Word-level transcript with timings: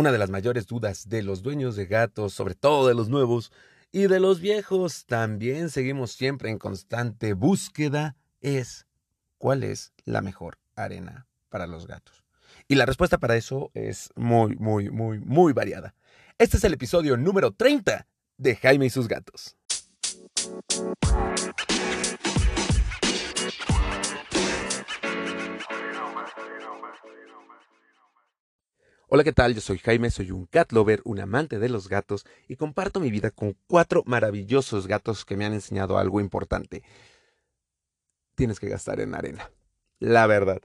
Una 0.00 0.12
de 0.12 0.16
las 0.16 0.30
mayores 0.30 0.66
dudas 0.66 1.10
de 1.10 1.22
los 1.22 1.42
dueños 1.42 1.76
de 1.76 1.84
gatos, 1.84 2.32
sobre 2.32 2.54
todo 2.54 2.88
de 2.88 2.94
los 2.94 3.10
nuevos 3.10 3.52
y 3.92 4.06
de 4.06 4.18
los 4.18 4.40
viejos, 4.40 5.04
también 5.04 5.68
seguimos 5.68 6.12
siempre 6.12 6.48
en 6.48 6.58
constante 6.58 7.34
búsqueda, 7.34 8.16
es 8.40 8.86
¿cuál 9.36 9.62
es 9.62 9.92
la 10.06 10.22
mejor 10.22 10.56
arena 10.74 11.26
para 11.50 11.66
los 11.66 11.86
gatos? 11.86 12.24
Y 12.66 12.76
la 12.76 12.86
respuesta 12.86 13.18
para 13.18 13.36
eso 13.36 13.70
es 13.74 14.08
muy, 14.16 14.56
muy, 14.56 14.88
muy, 14.88 15.18
muy 15.18 15.52
variada. 15.52 15.94
Este 16.38 16.56
es 16.56 16.64
el 16.64 16.72
episodio 16.72 17.18
número 17.18 17.52
30 17.52 18.06
de 18.38 18.56
Jaime 18.56 18.86
y 18.86 18.90
sus 18.90 19.06
gatos. 19.06 19.58
Hola, 29.12 29.24
¿qué 29.24 29.32
tal? 29.32 29.56
Yo 29.56 29.60
soy 29.60 29.78
Jaime, 29.78 30.08
soy 30.08 30.30
un 30.30 30.46
cat 30.46 30.70
lover, 30.70 31.02
un 31.04 31.18
amante 31.18 31.58
de 31.58 31.68
los 31.68 31.88
gatos 31.88 32.24
y 32.46 32.54
comparto 32.54 33.00
mi 33.00 33.10
vida 33.10 33.32
con 33.32 33.56
cuatro 33.66 34.04
maravillosos 34.06 34.86
gatos 34.86 35.24
que 35.24 35.36
me 35.36 35.44
han 35.44 35.52
enseñado 35.52 35.98
algo 35.98 36.20
importante. 36.20 36.84
Tienes 38.36 38.60
que 38.60 38.68
gastar 38.68 39.00
en 39.00 39.16
arena. 39.16 39.50
La 39.98 40.28
verdad. 40.28 40.60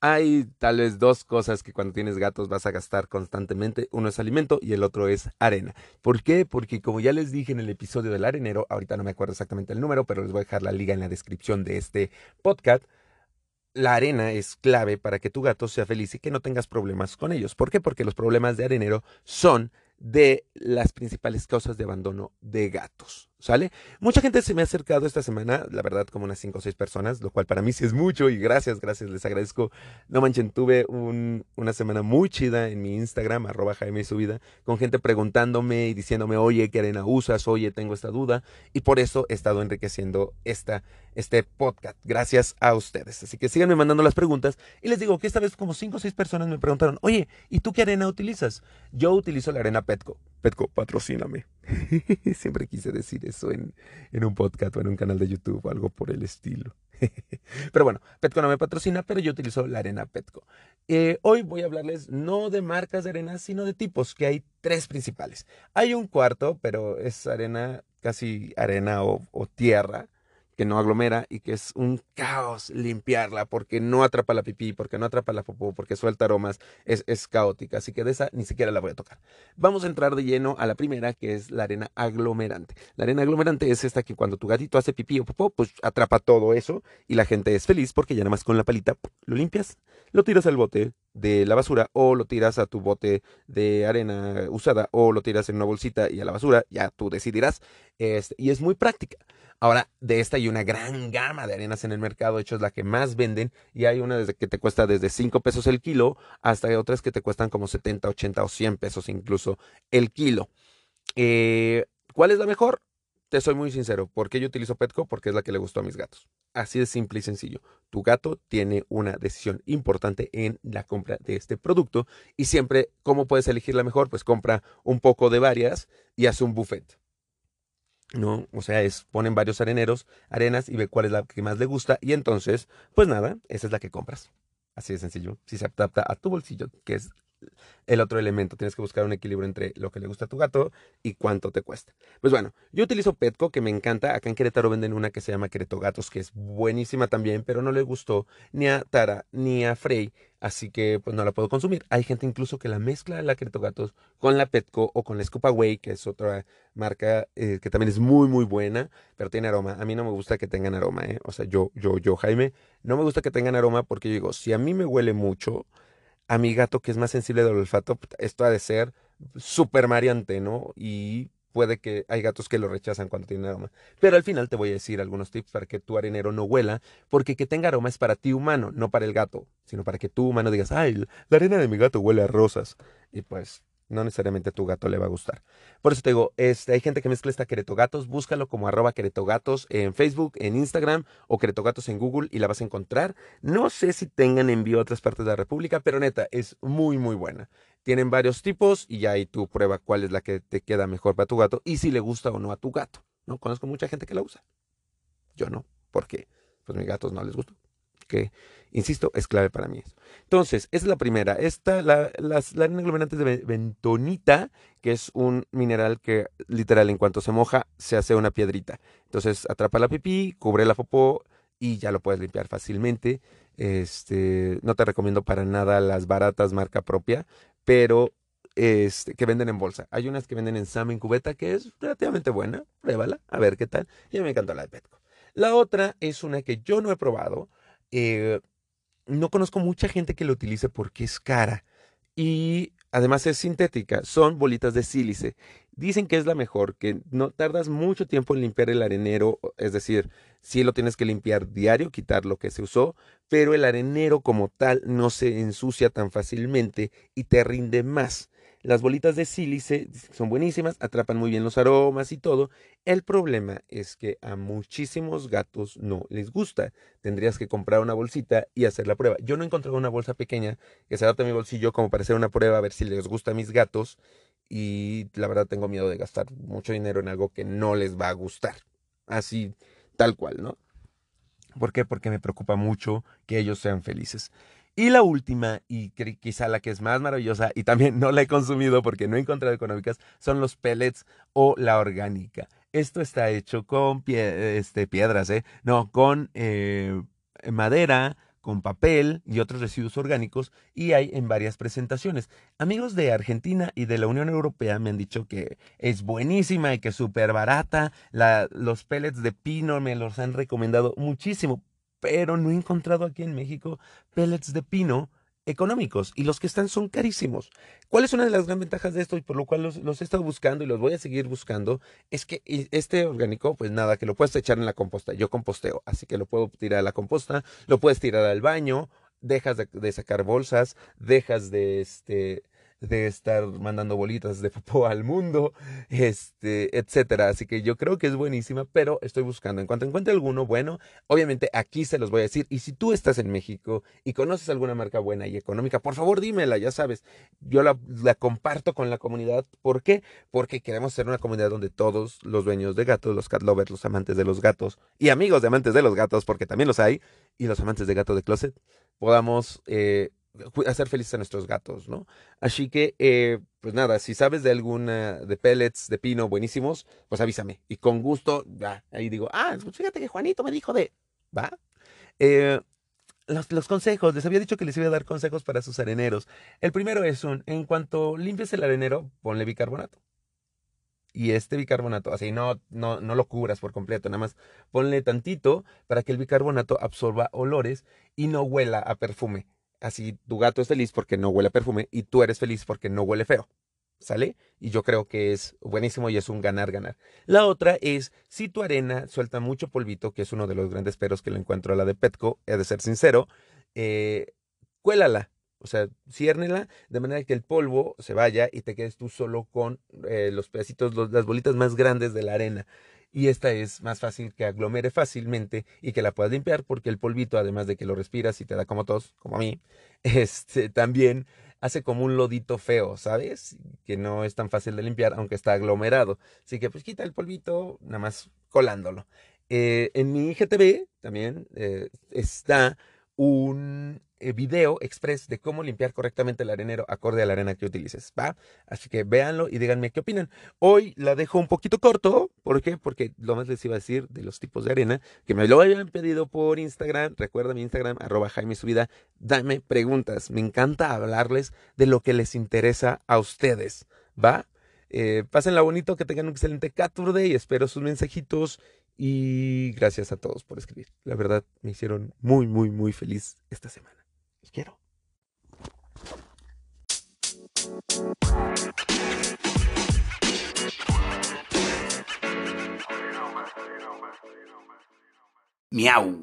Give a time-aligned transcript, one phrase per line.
[0.00, 3.88] Hay tal vez dos cosas que cuando tienes gatos vas a gastar constantemente.
[3.90, 5.74] Uno es alimento y el otro es arena.
[6.00, 6.46] ¿Por qué?
[6.46, 9.72] Porque como ya les dije en el episodio del arenero, ahorita no me acuerdo exactamente
[9.72, 12.12] el número, pero les voy a dejar la liga en la descripción de este
[12.42, 12.84] podcast
[13.78, 17.16] la arena es clave para que tu gato sea feliz y que no tengas problemas
[17.16, 17.54] con ellos.
[17.54, 17.80] ¿Por qué?
[17.80, 23.30] Porque los problemas de arenero son de las principales causas de abandono de gatos.
[23.40, 23.70] ¿Sale?
[24.00, 26.74] Mucha gente se me ha acercado esta semana, la verdad, como unas 5 o 6
[26.74, 29.70] personas, lo cual para mí sí es mucho y gracias, gracias, les agradezco.
[30.08, 34.40] No manchen, tuve una semana muy chida en mi Instagram, arroba Jaime y su vida,
[34.64, 37.46] con gente preguntándome y diciéndome, oye, ¿qué arena usas?
[37.46, 38.42] Oye, tengo esta duda.
[38.72, 40.82] Y por eso he estado enriqueciendo esta,
[41.14, 43.22] este podcast, gracias a ustedes.
[43.22, 46.00] Así que síganme mandando las preguntas y les digo que esta vez como 5 o
[46.00, 48.64] 6 personas me preguntaron, oye, ¿y tú qué arena utilizas?
[48.90, 50.18] Yo utilizo la arena Petco.
[50.40, 51.46] Petco, patrocíname.
[52.34, 53.74] Siempre quise decir eso en,
[54.12, 56.74] en, un podcast o en un canal de YouTube algo por el estilo.
[57.72, 60.46] pero bueno, Petco no me patrocina, pero yo utilizo la arena Petco.
[60.88, 64.44] Eh, hoy voy a hablarles no de marcas de arena, sino de tipos, que hay
[64.60, 65.46] tres principales.
[65.74, 70.08] Hay un cuarto, pero es arena, casi arena o tierra
[70.58, 74.98] que no aglomera y que es un caos limpiarla porque no atrapa la pipí, porque
[74.98, 77.78] no atrapa la popó, porque suelta aromas, es, es caótica.
[77.78, 79.20] Así que de esa ni siquiera la voy a tocar.
[79.54, 82.74] Vamos a entrar de lleno a la primera, que es la arena aglomerante.
[82.96, 86.18] La arena aglomerante es esta que cuando tu gatito hace pipí o popó, pues atrapa
[86.18, 89.36] todo eso y la gente es feliz porque ya nada más con la palita lo
[89.36, 89.78] limpias,
[90.10, 94.46] lo tiras al bote de la basura o lo tiras a tu bote de arena
[94.50, 97.62] usada o lo tiras en una bolsita y a la basura, ya tú decidirás.
[97.98, 99.18] Este, y es muy práctica.
[99.60, 102.60] Ahora, de esta hay una gran gama de arenas en el mercado, de hecho es
[102.60, 105.80] la que más venden y hay una desde que te cuesta desde 5 pesos el
[105.80, 109.58] kilo hasta otras que te cuestan como 70, 80 o 100 pesos incluso
[109.90, 110.48] el kilo.
[111.16, 112.80] Eh, ¿Cuál es la mejor?
[113.30, 115.06] Te soy muy sincero, ¿por qué yo utilizo Petco?
[115.06, 116.28] Porque es la que le gustó a mis gatos.
[116.54, 117.60] Así de simple y sencillo.
[117.90, 123.26] Tu gato tiene una decisión importante en la compra de este producto y siempre, ¿cómo
[123.26, 124.08] puedes elegir la mejor?
[124.08, 126.98] Pues compra un poco de varias y haz un buffet.
[128.14, 128.46] ¿No?
[128.52, 131.66] O sea, es ponen varios areneros, arenas y ve cuál es la que más le
[131.66, 134.30] gusta y entonces, pues nada, esa es la que compras.
[134.74, 135.38] Así de sencillo.
[135.46, 137.10] Si se adapta a tu bolsillo, que es
[137.86, 138.56] el otro elemento.
[138.56, 140.72] Tienes que buscar un equilibrio entre lo que le gusta a tu gato
[141.02, 141.94] y cuánto te cuesta.
[142.20, 144.14] Pues bueno, yo utilizo Petco, que me encanta.
[144.14, 147.62] Acá en Querétaro venden una que se llama Quereto Gatos, que es buenísima también, pero
[147.62, 151.48] no le gustó ni a Tara ni a Frey, así que pues no la puedo
[151.48, 151.84] consumir.
[151.88, 155.24] Hay gente incluso que la mezcla la Quereto Gatos con la Petco o con la
[155.24, 156.44] Scoop Away, que es otra
[156.74, 159.76] marca eh, que también es muy muy buena, pero tiene aroma.
[159.80, 161.18] A mí no me gusta que tengan aroma, ¿eh?
[161.24, 164.32] O sea, yo, yo, yo, Jaime, no me gusta que tengan aroma porque yo digo,
[164.32, 165.66] si a mí me huele mucho,
[166.28, 168.92] a mi gato que es más sensible del olfato, esto ha de ser
[169.36, 170.72] súper mareante, ¿no?
[170.76, 173.72] Y puede que hay gatos que lo rechazan cuando tienen aroma.
[174.00, 176.80] Pero al final te voy a decir algunos tips para que tu arenero no huela,
[177.08, 180.08] porque que tenga aroma es para ti humano, no para el gato, sino para que
[180.08, 182.76] tú humano digas, ay, la arena de mi gato huele a rosas.
[183.10, 185.42] Y pues no necesariamente a tu gato le va a gustar.
[185.82, 189.66] Por eso te digo, este, hay gente que mezcla esta Queretogatos, búscalo como arroba Queretogatos
[189.70, 193.14] en Facebook, en Instagram o Queretogatos en Google y la vas a encontrar.
[193.40, 196.98] No sé si tengan envío a otras partes de la República, pero neta, es muy,
[196.98, 197.48] muy buena.
[197.82, 201.26] Tienen varios tipos y ahí tú prueba cuál es la que te queda mejor para
[201.26, 203.04] tu gato y si le gusta o no a tu gato.
[203.26, 204.44] No conozco mucha gente que la usa.
[205.34, 206.28] Yo no, porque
[206.64, 207.54] pues mis gatos no les gusta
[208.08, 208.32] que,
[208.72, 209.82] insisto, es clave para mí.
[210.24, 211.34] Entonces, esa es la primera.
[211.34, 214.50] Esta, la, las, la arena aglomerante de bentonita,
[214.80, 218.80] que es un mineral que literal en cuanto se moja se hace una piedrita.
[219.04, 221.24] Entonces, atrapa la pipí, cubre la popó
[221.60, 223.20] y ya lo puedes limpiar fácilmente.
[223.56, 227.26] Este, no te recomiendo para nada las baratas marca propia,
[227.64, 228.12] pero
[228.54, 229.88] este, que venden en bolsa.
[229.90, 232.64] Hay unas que venden en Sam en cubeta que es relativamente buena.
[232.80, 233.88] Pruébala, a ver qué tal.
[234.10, 235.00] Y me encantó la de Petco.
[235.34, 237.48] La otra es una que yo no he probado,
[237.92, 238.40] eh,
[239.06, 241.64] no conozco mucha gente que lo utilice porque es cara
[242.14, 244.02] y además es sintética.
[244.04, 245.36] Son bolitas de sílice.
[245.76, 249.72] Dicen que es la mejor, que no tardas mucho tiempo en limpiar el arenero, es
[249.72, 252.96] decir, sí lo tienes que limpiar diario, quitar lo que se usó,
[253.28, 258.30] pero el arenero como tal no se ensucia tan fácilmente y te rinde más.
[258.68, 262.50] Las bolitas de sílice son buenísimas, atrapan muy bien los aromas y todo.
[262.84, 266.74] El problema es que a muchísimos gatos no les gusta.
[267.00, 269.16] Tendrías que comprar una bolsita y hacer la prueba.
[269.22, 272.02] Yo no he encontrado una bolsa pequeña que se adapte a mi bolsillo como para
[272.02, 273.96] hacer una prueba a ver si les gusta a mis gatos.
[274.50, 278.10] Y la verdad tengo miedo de gastar mucho dinero en algo que no les va
[278.10, 278.56] a gustar.
[279.06, 279.54] Así,
[279.96, 280.58] tal cual, ¿no?
[281.58, 281.86] ¿Por qué?
[281.86, 284.30] Porque me preocupa mucho que ellos sean felices.
[284.78, 285.90] Y la última, y
[286.20, 289.18] quizá la que es más maravillosa, y también no la he consumido porque no he
[289.18, 292.46] encontrado económicas, son los pellets o la orgánica.
[292.72, 295.44] Esto está hecho con este, piedras, ¿eh?
[295.64, 297.02] No, con eh,
[297.50, 302.30] madera, con papel y otros residuos orgánicos y hay en varias presentaciones.
[302.56, 306.78] Amigos de Argentina y de la Unión Europea me han dicho que es buenísima y
[306.78, 307.92] que es súper barata.
[308.50, 311.64] los pellets de pino me los han recomendado muchísimo,
[312.00, 313.78] pero no he encontrado aquí en México
[314.14, 315.10] pellets de pino
[315.46, 317.50] económicos y los que están son carísimos.
[317.88, 320.04] ¿Cuál es una de las grandes ventajas de esto y por lo cual los, he
[320.04, 321.80] estado buscando y los voy a seguir buscando?
[322.10, 325.14] Es que este orgánico, pues nada, que lo puedes echar en la composta.
[325.14, 328.88] Yo composteo, así que lo puedo tirar a la composta, lo puedes tirar al baño,
[329.20, 332.42] dejas de, de sacar bolsas, dejas de este
[332.80, 335.52] de estar mandando bolitas de popó al mundo,
[335.88, 337.28] este, etcétera.
[337.28, 339.60] Así que yo creo que es buenísima, pero estoy buscando.
[339.60, 342.46] En cuanto encuentre alguno bueno, obviamente aquí se los voy a decir.
[342.48, 346.20] Y si tú estás en México y conoces alguna marca buena y económica, por favor
[346.20, 347.02] dímela, ya sabes.
[347.40, 347.76] Yo la,
[348.14, 349.44] comparto con la comunidad.
[349.62, 350.02] ¿Por qué?
[350.30, 353.84] Porque queremos ser una comunidad donde todos los dueños de gatos, los cat lovers, los
[353.84, 357.00] amantes de los gatos y amigos de amantes de los gatos, porque también los hay,
[357.36, 358.54] y los amantes de gato de closet,
[358.98, 360.10] podamos eh,
[360.66, 362.06] hacer felices a nuestros gatos, ¿no?
[362.40, 367.20] Así que, eh, pues nada, si sabes de alguna, de pellets, de pino buenísimos, pues
[367.20, 367.60] avísame.
[367.68, 370.92] Y con gusto, ya, ahí digo, ah, pues fíjate que Juanito me dijo de,
[371.36, 371.50] ¿va?
[372.18, 372.60] Eh,
[373.26, 376.28] los, los, consejos, les había dicho que les iba a dar consejos para sus areneros.
[376.60, 379.98] El primero es un, en cuanto limpies el arenero, ponle bicarbonato.
[381.12, 384.36] Y este bicarbonato, así no, no, no lo cubras por completo, nada más
[384.70, 389.46] ponle tantito para que el bicarbonato absorba olores y no huela a perfume.
[389.80, 393.02] Así tu gato es feliz porque no huele perfume y tú eres feliz porque no
[393.02, 393.48] huele feo.
[394.00, 394.36] ¿Sale?
[394.60, 396.96] Y yo creo que es buenísimo y es un ganar-ganar.
[397.26, 400.96] La otra es, si tu arena suelta mucho polvito, que es uno de los grandes
[400.96, 403.26] peros que lo encuentro a la de Petco, he de ser sincero,
[403.74, 404.34] eh,
[404.82, 405.30] cuélala.
[405.60, 409.48] O sea, ciérnela de manera que el polvo se vaya y te quedes tú solo
[409.50, 412.66] con eh, los pedacitos, las bolitas más grandes de la arena
[413.18, 416.98] y esta es más fácil que aglomere fácilmente y que la puedas limpiar porque el
[416.98, 419.60] polvito, además de que lo respiras y te da como tos, como a mí,
[420.04, 421.26] este también
[421.60, 423.56] hace como un lodito feo, ¿sabes?
[423.84, 426.20] Que no es tan fácil de limpiar, aunque está aglomerado.
[426.44, 429.04] Así que pues quita el polvito, nada más colándolo.
[429.48, 432.78] Eh, en mi IGTV también eh, está
[433.18, 437.66] un eh, video express de cómo limpiar correctamente el arenero acorde a la arena que
[437.66, 438.36] utilices, ¿va?
[438.68, 440.30] Así que véanlo y díganme qué opinan.
[440.60, 442.78] Hoy la dejo un poquito corto, ¿por qué?
[442.78, 445.60] Porque lo más les iba a decir de los tipos de arena, que me lo
[445.60, 451.52] habían pedido por Instagram, recuerda mi Instagram, arroba Jaime Subida, dame preguntas, me encanta hablarles
[451.76, 454.46] de lo que les interesa a ustedes, ¿va?
[454.90, 458.60] Eh, pásenla bonito, que tengan un excelente Cat Day, espero sus mensajitos
[458.98, 460.88] y gracias a todos por escribir.
[461.04, 464.04] La verdad, me hicieron muy, muy, muy feliz esta semana.
[464.42, 464.78] Los quiero.
[475.70, 476.16] Miau.